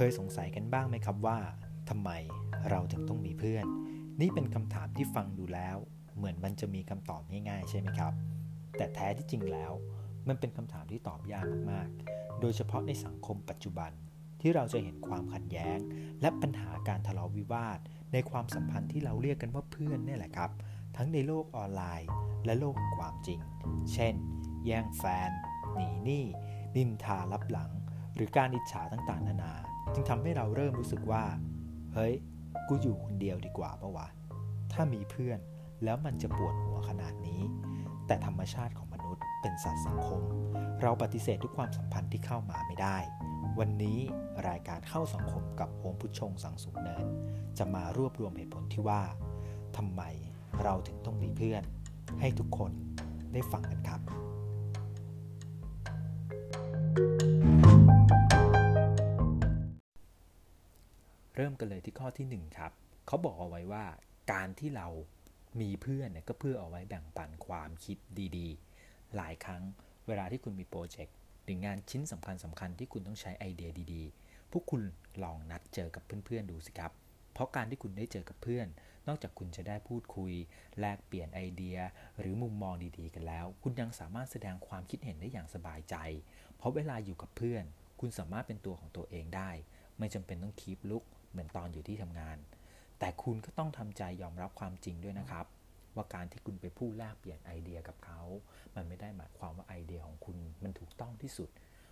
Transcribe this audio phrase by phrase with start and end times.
[0.00, 1.38] คยสงสัยกันบ้างไหมครับว่า
[1.90, 2.10] ทำไม
[2.70, 3.66] เราถึงต้องมีเพื่อน
[4.20, 5.76] นี่เป็นคำถามที่ฟังดูแล้ว
[6.16, 8.12] เหมือนมันจะมีคำตอบง่ายๆ ใช่ไหมครับ
[8.76, 9.72] แต่แท้ที่จริงแล้ว
[10.28, 13.92] มันเป็นคำถามที่ตอบยากมากๆ โดยเฉพาะในสังคมปัจจุบัน
[14.40, 15.78] ที่เราจะเห็นความขัดแย้ง
[16.20, 17.78] และปัญหาการทะเลาะวิวาท
[18.12, 20.50] ในความสัมพันธ์ที่เราเรียกกันว่าเพื่อนนี่แหละครับ
[20.96, 22.08] ทั้งในโลกออนไลน์
[22.44, 23.40] และโลกความจริง
[23.92, 24.14] เช่น
[24.66, 25.30] แย่งแฟน
[25.74, 26.24] หนีหนี้
[26.76, 27.70] นินทารับหลัง
[28.14, 29.54] หรือการอิจฉาต่างๆ นานา
[29.94, 31.24] จึงทำให้เราเริ่มรู้สึกว่า
[31.94, 32.14] เฮ้ย
[32.68, 34.08] กูอยู่คนเดียวดีกว่าปะวะ
[34.72, 35.38] ถ้ามีเพื่อน
[35.84, 37.42] แล้วมันจะปวดหัวขนาดนี้
[38.06, 40.22] แต่ธรรมชาติของมนุษย์เป็นสัตว์สังคม
[40.82, 42.98] เราปฏิเสธทุกความสัมพันธ์ที่เข้ามาไม่ได้
[43.58, 43.98] วันนี้
[44.48, 47.06] รายการเข้าสังคมกับองค์พุชงสังสูงเนิน
[47.58, 49.02] จะมารวบรวมเหตุผลที่ว่า
[49.76, 50.02] ทำไม
[50.62, 51.62] เราถึงต้องมีเพื่อน
[52.20, 52.72] ให้ทุกคน
[53.32, 54.00] ได้ฟังกันครับ
[61.36, 62.72] เริ่มกันเลยที่ข้อที่ 1 ครับ
[63.06, 63.84] เขาบอกเอาไว้ว่า
[64.32, 64.88] การที่เรา
[65.60, 67.96] มีเพื่อนเนี่ยก็เพื่อเอาไว้แบ่งปันความคิด
[68.36, 69.62] ดีๆ หลายครั้ง
[70.06, 74.82] เวลาที่คุณมีโปรเจกต์หรืองานชิ้นสำคัญสำคัญที่คุณต้องใช้ไอเดียดีๆ พวกคุณ
[75.22, 76.92] ลองนัดเจอกับเพื่อนๆดูสิครับ
[77.32, 78.66] เพราะการที่คุณได้เจอกับเพื่อน
[79.08, 80.32] นอกจากคุณจะได้พูดคุย
[80.80, 81.78] แลกเปลี่ยนไอเดีย
[82.18, 85.96] หรือมุมมองดีๆ กันแล้ว คุณยังสามารถแสดงความคิดเห็นได้อย่างสบายใจ
[86.56, 87.64] เพราะเวลาอยู่กับเพื่อน
[88.00, 89.50] คุณสามารถเป็นตัวของตัวเองได้
[89.98, 92.38] ไม่จำเป็นต้องคีบลุก เหมือนตอนอยู่ที่ทำงาน
[92.98, 95.46] แต่คุณก็ต้องทำใจยอมรับความจริงด้วยนะครับ
[95.94, 98.20] ว่าการที่คุณไปพูดแลกเปลี่ยนไอเดียกับเขา
[98.74, 101.48] มันไม่ได้หมายความว่าไอเดียของคุณมันถูกต้องที่สุด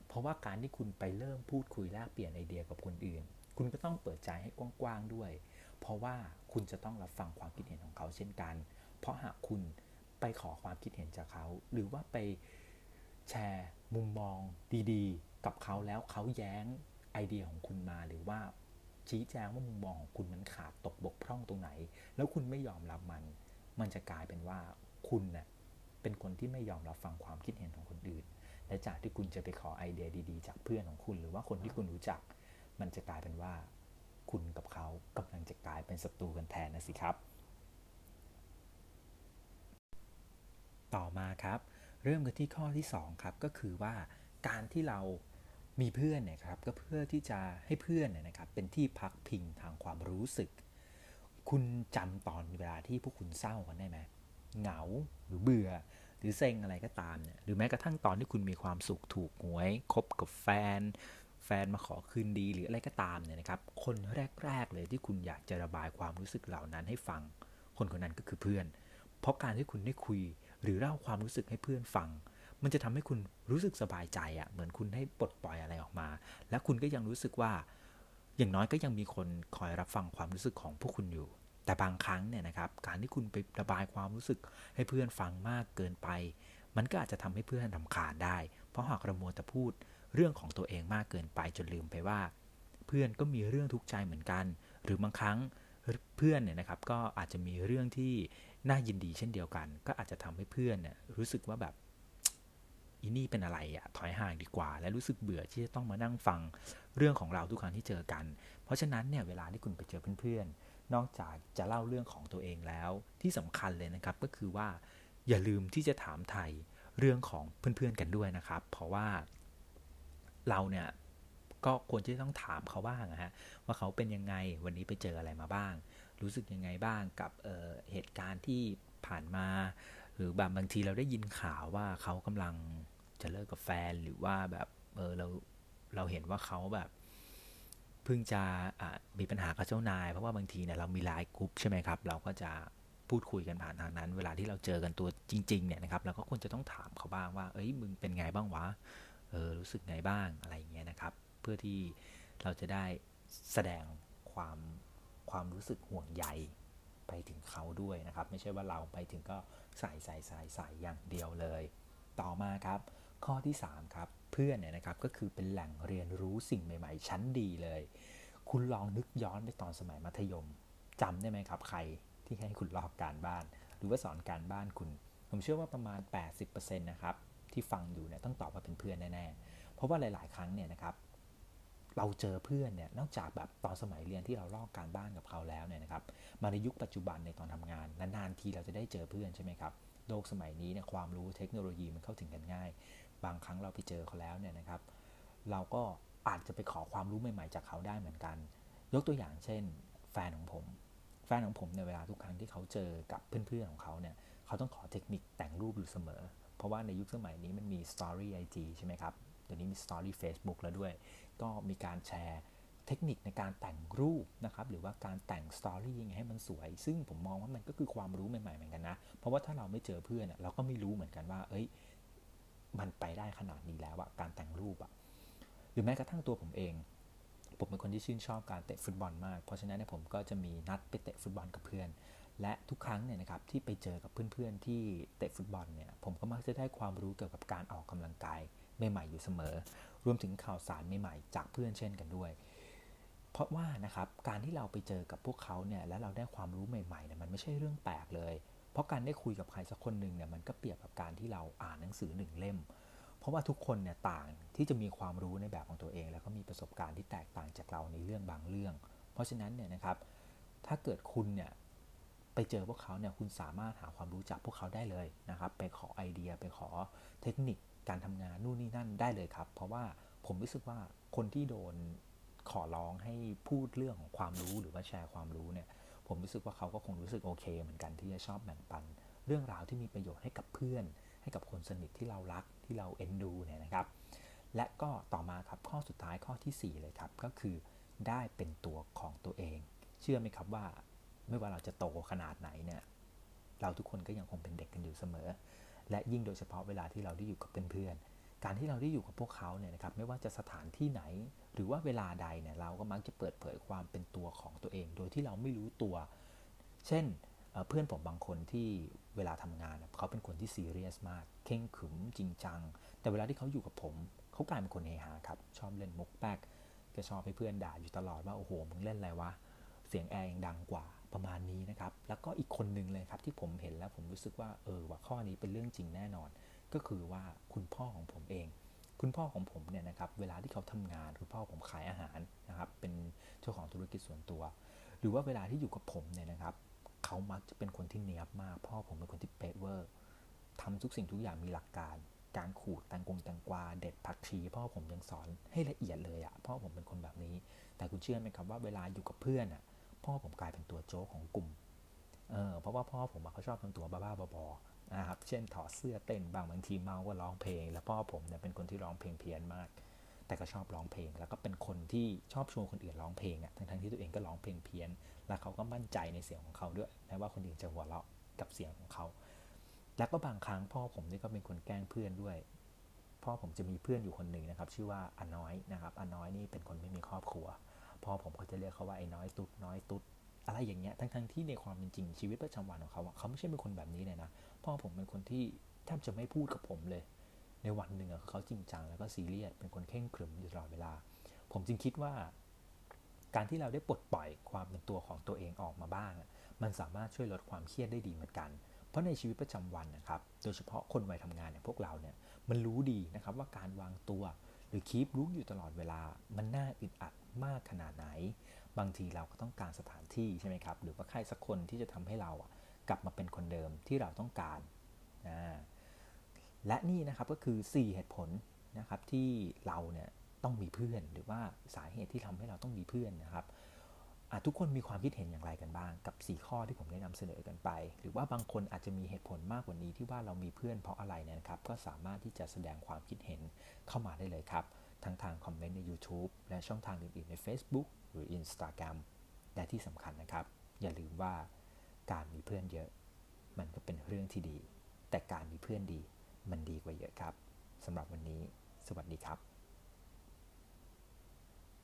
[0.06, 3.22] เพราะว่าการที่คุณไปเริ่มพูดคุยแลกเปลี่ยนไอเดียกับคนอื่น
[3.56, 5.30] คุณก็ต้องเปิดใจให้กว้างๆด้วย
[5.80, 6.14] เพราะว่า
[6.52, 8.55] คุณจะต้องรับฟังความคิดเห็นของเขาเช่นกัน
[9.00, 9.61] เพราะหากคุณ
[10.20, 12.17] ไปขอความคิดเห็นจากเขา หรือว่าไป
[13.30, 14.39] แชร์มุมมอง
[14.92, 16.64] ดีๆ กับเขาแล้วเขาแย้ง
[17.12, 18.41] ไอเดียของคุณมาหรือว่า
[19.11, 21.70] ชี้แจงว่ามุมมองของคุณมันขาดตกบกพร่องตรงไหน
[22.17, 23.23] แล้วคุณไม่ยอมรับมัน
[23.80, 24.58] มันจะกลายเป็นว่า
[25.08, 25.46] คุณเนะ่ย
[26.02, 28.24] เป็นคนที่ไม่ยอมรับฟังความคิดเห็นของคนอื่น
[28.68, 32.20] และจากที่คุณจะไปขอไอเดียดีๆ จากเพื่อนของคุณ หรือว่าคนที่คุณรู้จัก
[32.80, 33.52] มันจะกลายเป็นว่า
[34.30, 34.86] คุณกับเขา
[35.18, 37.14] กำลังจะกลายเป็นศัตรูกันแทนนะสิครับ
[40.95, 41.61] ต่อมาครับ
[42.05, 43.95] เริ่มกันที่ข้อที่ 2 ครับ ก็คือว่า
[44.48, 45.01] การที่เรา
[45.80, 50.50] มีเพื่อนเนี่ยครับก็เพื่อที่จะให้เพื่อนเนี่ยนะครับเป็นที่พักพิงทางความรู้สึก
[51.50, 51.62] คุณ
[51.96, 53.98] จำตอนเวลาที่พวกคุณเศร้ากันได้ไหม
[54.61, 54.80] เหงา
[55.27, 55.70] หรือเบื่อ
[56.18, 60.80] หรือเซ็งอะไรก็ตามเนี่ยหรือแม้กระทั่งตอนที่คุณมีความสุขถูกหวยคบกับแฟน
[61.44, 63.96] แฟนมาขอคืนดีหรืออะไรก็ตามเนี่ยนะครับ คน
[64.44, 67.22] แรก ๆ เลยที่คุณอยากจะระบายความรู้สึกเหล่านั้นให้ฟัง
[67.78, 68.67] คนคนนั้นก็คือเพื่อน
[69.20, 70.20] เพราะการที่คุณได้คุย
[70.62, 72.08] หรือเล่าความรู้สึกให้เพื่อนฟัง
[72.63, 73.19] มันจะทำให้คุณ
[73.51, 76.08] รู้สึกสบายใจอะ่ะเหมือนคุณให้ปลดปล่อยอะไรออกมา
[76.51, 77.52] และคุณก็ยังรู้สึกว่า
[78.36, 81.29] อย่างน้อยก็ยังมีคนคอยรับฟังความรู้สึกของพวกคุณอยู่
[81.64, 84.39] แต่บางครั้งเนี่ยนะครับ การที่คุณไประบายความรู้สึก
[84.74, 86.08] ให้เพื่อนฟังมากเกินไป
[86.77, 88.39] มันก็อาจจะทำให้เพื่อนทำขาดได้
[88.70, 89.73] เพราะหากเรามัวแต่พูด
[90.14, 92.20] เรื่องของตัวเองมากเกินไปจนลืมไปว่า
[92.86, 94.45] เพื่อนก็มีเรื่องทุกข์ใจเหมือนกัน
[94.85, 95.39] หรือบางครั้ง
[96.17, 98.14] เพื่อนเนี่ยนะครับก็อาจจะมีเรื่องที่
[98.68, 101.74] น่ายินดีเช่นเดียวกัน ก็อาจจะทำให้เพื่อนเนี่ยรู้สึกว่าแบบ
[103.03, 106.41] อีนี่เป็นอะไรอะถอยห่างดีกว่า และรู้สึกเบื่อที่จะต้องมานั่งฟัง
[106.97, 108.25] เรื่องของเราทุกครั้งที่เจอกัน
[108.64, 112.91] เพราะฉะนั้นเนี่ยเวลาที่คุณไปเจอเพื่อนๆ นอกจากจะเล่าเรื่องของตัวเองแล้ว
[113.23, 114.69] ที่สำคัญเลยนะครับก็คือว่า
[115.29, 116.51] อย่าลืมที่จะถามไทย
[116.98, 119.07] เรื่องของเพื่อนๆกันด้วยนะครับ เพราะว่า
[120.48, 120.86] เราเนี่ย
[121.67, 123.30] ก็ควรที่ต้องถามเขาบ้างนะฮะ
[123.65, 124.35] ว่าเขาเป็นยังไง
[124.65, 125.75] วันนี้ไปเจออะไรมาบ้าง
[126.23, 128.62] รู้สึกยังไงบ้างกับเเหตุการณ์ที่
[129.06, 129.47] ผ่านมา
[130.19, 132.55] หรือแบบบางทีเราได้ยินข่าวว่าเขากำลัง
[133.23, 135.26] จะเลิกกับแฟนหรือว่าแบบเออเรา
[135.96, 136.88] เราเห็นว่าเขาแบบ
[138.05, 138.43] เพิ่งจะ
[139.19, 142.50] มีปัญหากับเจ้านาย เพราะว่าบางทีเนี่ยเรามีไลน์กรุ๊ปใช่ไหมครับ เราก็จะ
[143.08, 148.67] พูดคุยกันผ่านทางนั้น เวลาที่เราเจอกันตัวจริง ๆ เนี่ยนะครับเราก็ควรจะต้องถามเขาบ้างว่า เอ้ยมึงเป็นไงบ้างวะ
[149.31, 151.79] เออรู้สึกไงบ้างอะไรอย่างเงี้ยนะครับ เพื่อที่
[152.43, 152.85] เราจะได้
[153.53, 153.85] แสดง
[154.32, 154.59] ความ
[155.31, 156.25] ความรู้สึกห่วงใย
[157.08, 159.38] ไปถึงเขาด้วยนะครับ ไม่ใช่ว่าเราไปถึงก็
[159.78, 161.62] ใส่ใส่ใส่ใส่อย่างเดียวเลย
[162.20, 162.81] ต่อมาครับ
[163.25, 167.82] ข้อที่ 3 ครับ เพื่อนเนี่ยนะครับก็คือเป็นแหล่งเรียนรู้สิ่งใหม่ ๆ ชั้นดีเลย
[168.50, 170.46] คุณลองนึกย้อนไปตอนสมัยมัธยม
[171.02, 171.78] จำได้ไหมครับใคร
[172.26, 173.44] ที่ให้คุณลอกการบ้าน
[173.76, 174.88] หรือว่าสอนการบ้านคุณ
[175.31, 176.00] ผมเชื่อว่าประมาณ
[176.44, 177.14] 80%นะครับ
[177.52, 180.94] ที่ฟังอยู่เนี่ยต้องตอบว่าเป็นเพื่อนแน่ๆเพราะว่าหลาย ๆ ครั้งเนี่ยนะครับ
[181.96, 186.02] เราเจอเพื่อนเนี่ยนอกจากแบบตอนสมัยเรียนที่เราลอกการบ้านกับเขาแล้วเนี่ยนะครับ
[186.43, 189.73] มาในยุคปัจจุบันในตอนทำงานนานๆทีเราจะได้เจอเพื่อนใช่ไหมครับ
[190.08, 192.69] โลกสมัยนี้เนี่ยความรู้เทคโนโลยีมันเข้าถึงกันง่าย
[193.25, 194.81] บางครั้งเราไปเจอเขาแล้วเนี่ยนะครับ
[195.50, 195.82] เราก็
[196.29, 198.37] อาจจะไปขอความรู้ใหม่ๆ จากเขาได้เหมือนกัน
[198.94, 199.62] ยกตัวอย่างเช่น
[200.12, 200.64] แฟนของผม
[201.26, 204.14] แฟนของผมในเวลาทุกครั้งที่เขาเจอกับเพื่อนๆของเขาเนี่ย
[204.46, 206.23] เขาต้องขอเทคนิคแต่งรูปอยู่เสมอ
[206.56, 209.14] เพราะว่าในยุคสมัยนี้มันมี Story IG ใช่ไหมครับ
[209.49, 210.93] เดี๋ยวนี้มี Story Facebook แล้วด้วย
[211.43, 212.41] ก็มีการแชร์
[212.87, 221.67] เทคนิคในการแต่งรูปนะครับ หรือว่าการแต่งสตอรี่ยังไงให้มันสวย ซึ่งผมมองว่ามันก็คือความรู้ใหม่ๆเหมือนกันนะ เพราะว่าถ้าเราไม่เจอเพื่อนเราก็ไม่รู้เหมือนกันว่า เอ้ย
[222.79, 224.91] มันไปได้ขนาดนี้แล้วอะการแต่งรูปอะ
[225.73, 226.75] หรือแม้กระทั่งตัวผมเอง
[227.59, 231.89] ผมเป็นคนที่ชื่นชอบการเตะฟุตบอลมาก เพราะฉะนั้นเนี่ยผมก็จะมีนัดไปเตะฟุตบอลกับเพื่อน
[232.41, 234.83] และทุกครั้งเนี่ยนะครับที่ไปเจอกับเพื่อนๆที่
[235.19, 238.41] เตะฟุตบอลเนี่ย ผมก็มักจะได้ความรู้เกี่ยวกับการออกกำลังกาย
[238.79, 239.55] ใหม่ๆอยู่เสมอ
[240.05, 242.31] รวมถึงข่าวสารใหม่ๆจากเพื่อนเช่นกันด้วย
[243.33, 248.35] เพราะว่านะครับการที่เราไปเจอกับพวกเขาเนี่ยแล้วเราได้ความรู้ใหม่ๆเนี่ยมันไม่ใช่เรื่องแปลกเลย
[248.73, 252.59] เพราะการได้คุยกับใครสักคนหนึ่งเนี่ยมันก็เปรียบกับการที่เราอ่านหนังสือหนึ่งเล่ม
[253.19, 254.27] เพราะว่าทุกคนเนี่ยต่าง
[254.57, 258.75] ที่จะมีความรู้ในแบบของตัวเอง แล้วก็มีประสบการณ์ที่แตกต่างจากเราในเรื่องบางเรื่อง
[259.13, 259.97] เพราะฉะนั้นเนี่ยนะครับ
[260.67, 261.51] ถ้าเกิดคุณเนี่ย
[262.35, 266.69] ไปเจอพวกเขาเนี่ยคุณสามารถหาความรู้จากพวกเขาได้เลยนะครับ ไปขอไอเดีย ไปขอ
[267.23, 269.85] เทคนิค การทำงานนู่นนี่นั่นได้เลยครับ เพราะว่า
[270.26, 270.79] ผมรู้สึกว่า
[271.17, 271.75] คนที่โดน
[272.50, 273.14] ขอร้องให้
[273.49, 275.69] พูดเรื่องของความรู้หรือว่าแชร์ความรู้เนี่ย
[276.06, 278.85] ผมรู้สึกว่าเขาก็คงรู้สึกโอเค เหมือนกันที่จะชอบแบ่งปัน
[279.26, 280.85] เรื่องราวที่มีประโยชน์ให้กับเพื่อน
[281.23, 283.87] ให้กับคนสนิทที่เรารักที่เราเอ็นดูเนี่ยนะครับ
[284.56, 287.56] และก็ต่อมาครับข้อสุดท้ายข้อที่ 4 เลยครับ ก็คือ
[288.08, 289.58] ได้เป็นตัวของตัวเอง
[290.02, 290.64] เชื่อไหมครับว่า
[291.29, 292.82] ไม่ว่าเราจะโตขนาดไหนเนี่ย
[293.61, 295.07] เราทุกคนก็ยังคงเป็นเด็กกันอยู่เสมอ
[295.90, 301.02] และยิ่งโดยเฉพาะเวลาที่เราได้อยู่กับเพื่อนๆ การที่เราได้อยู่กับพวกเขาเนี่ยนะครับไม่ว่าจะสถานที่ไหน
[301.55, 305.94] หรือว่าเวลาใดเนี่ยเราก็มักจะเปิดเผยความเป็นตัวของตัวเอง โดยที่เราไม่รู้ตัว
[306.87, 307.05] เช่น
[307.69, 308.69] เพื่อนผมบางคนที่
[309.17, 312.61] เวลาทำงานเขาเป็นคนที่ซีเรียสมาก เข่งขึมจริงจัง
[313.00, 313.94] แต่เวลาที่เขาอยู่กับผม
[314.32, 316.38] เขากลายเป็นคนเฮฮาครับ ชอบเล่นมุกแป๊ก
[316.94, 319.31] ก็ชอบให้เพื่อนด่าอยู่ตลอดว่าโอ้โหมึงเล่นอะไรวะ
[319.88, 326.31] เสียงแอร์ยังดังกว่า ประมาณนี้นะครับ แล้วก็อีกคนหนึ่งเลยครับที่ผมเห็นแล้วผมรู้สึกว่าเออว่าข้อนี้เป็นเรื่องจริงแน่นอน
[326.75, 327.22] ก็คือว่า
[327.52, 328.49] คุณพ่อของผมเอง
[329.00, 332.19] คุณพ่อของผมเนี่ยนะครับเวลาที่เขาทำงานคุณพ่อผมขายอาหาร
[332.49, 332.93] นะครับเป็น
[333.40, 334.43] เจ้าของธุรกิจส่วนตัว
[335.00, 336.55] หรือว่าเวลาที่อยู่กับผมเนี่ยนะครับ
[337.05, 339.88] เขามักจะเป็นคนที่เนียบมาก พ่อผมเป็นคนที่เป๊ะเวอร์
[340.60, 341.96] ทำทุกสิ่งทุกอย่างมีหลักการ
[342.37, 347.34] การขูดแตงกงแตงกวาเด็ดผักชีพ่อผมยังสอนให้ละเอียดเลยอะพ่อผมเป็นคนแบบนี้
[347.76, 349.62] แต่คุณเชื่อไหมครับว่าเวลาอยู่กับเพื่อนอะ
[350.08, 351.49] พ่อผมกลายเป็นตัวโจ๊กของกลุ่ม
[352.31, 359.69] เออเพราะว่าพ่อผมเขาชอบทำตัวบ้าๆบอๆนะครับเช่นถอดเสื้อเต้นบางบางทีเมาก็ร้องเพลง แล้วพ่อผมเนี่ยเป็นคนที่ร้องเพลงเพี้ยนมาก
[360.26, 364.90] แต่ก็ชอบร้องเพลง แล้วก็เป็นคนที่ชอบชวนคนอื่นร้องเพลงอะทั้งๆที่ตัวเองก็ร้องเพลงเพี้ยน
[365.28, 368.06] แล้วเขาก็มั่นใจในเสียงของเขาด้วยแม้ว่าคนอื่นจะหัวเราะ
[368.40, 369.05] กับเสียงของเขา
[369.99, 372.37] แล้วก็บางครั้งพ่อผมนี่ก็เป็นคนแกล้งเพื่อนด้วย
[373.25, 377.46] พ่อผมจะมีเพื่อนอยู่คนหนึ่งนะครับ ชื่อว่าอน้อยนะครับอน้อยนี่เป็นคนไม่มีครอบครัว
[378.05, 380.03] พ่อผมก็จะเรียกเขาว่าไอ้น้อยตุ๊ดน้อยตุ๊ด
[380.47, 384.31] อะไรอย่างเงี้ยทั้งๆทที่ในความเป็นจริงชีวิตประจำวันของเขาเขาไม่ใช่เป็นคนแบบนี้เลยนะ
[384.65, 385.43] พ่อผมเป็นคนที่
[385.87, 387.03] แทบจะไม่พูดกับผมเลย
[387.62, 390.93] ในวันหนึ่งเขาจริงจังแล้วก็ซีเรียสเป็นคนเข่งขรึมอยู่ตลอดเวลา
[391.53, 392.12] ผมจึงคิดว่า
[393.35, 396.12] การที่เราได้ปลดปล่อยความเป็นตัวของตัวเองออกมาบ้าง
[396.62, 398.51] มันสามารถช่วยลดความเครียดได้ดีเหมือนกัน
[398.89, 402.15] เพราะในชีวิตประจำวันนะครับโดยเฉพาะคนวัยทำงานเนี่ยพวกเราเนี่ย
[402.49, 404.22] มันรู้ดีนะครับว่าการวางตัว
[404.69, 406.01] หรือคีบรู้อยู่ตลอดเวลา
[406.37, 407.13] มันน่าอึดอัด
[407.44, 408.06] มากขนาดไหน
[408.79, 412.51] บางทีเราก็ต้องการสถานที่ใช่ไหมครับ หรือว่าใครสักคนที่จะทำให้เราอะ
[412.89, 414.61] กลับมาเป็นคนเดิมที่เราต้องการ
[415.29, 415.39] นะ
[416.67, 418.29] และนี่นะครับก็คือ 4 เหตุผล
[418.79, 419.29] นะครับที่
[419.67, 420.08] เราเนี่ย
[420.44, 421.41] ต้องมีเพื่อน หรือว่า
[421.75, 423.47] สาเหตุที่ทำให้เราต้องมีเพื่อนนะครับ
[424.47, 427.70] ทุกคนมีความคิดเห็นอย่างไรกันบ้าง กับ 4 ข้อที่ผมได้นำเสนอกันไป
[428.01, 433.41] หรือว่าบางคนอาจจะมีเหตุผลมากกว่านี้ที่ว่าเรามีเพื่อนเพราะอะไรเนี่ยครับ ก็สามารถที่จะแสดงความคิดเห็น
[433.89, 434.65] เข้ามาได้เลยครับ
[435.05, 438.96] ทั้งทางคอมเมนต์ใน YouTube และช่องทางอื่นๆใน Facebook หรือ Instagram
[439.55, 440.44] และที่สำคัญนะครับ
[440.81, 441.34] อย่าลืมว่า
[442.12, 442.88] การมีเพื่อนเยอะ
[443.58, 444.58] มันก็เป็นเรื่องที่ดี
[445.10, 446.00] แต่การมีเพื่อนดี
[446.50, 447.34] มันดีกว่าเยอะครับ
[447.84, 448.40] สำหรับวันนี้
[448.88, 449.57] สวัสดีครับ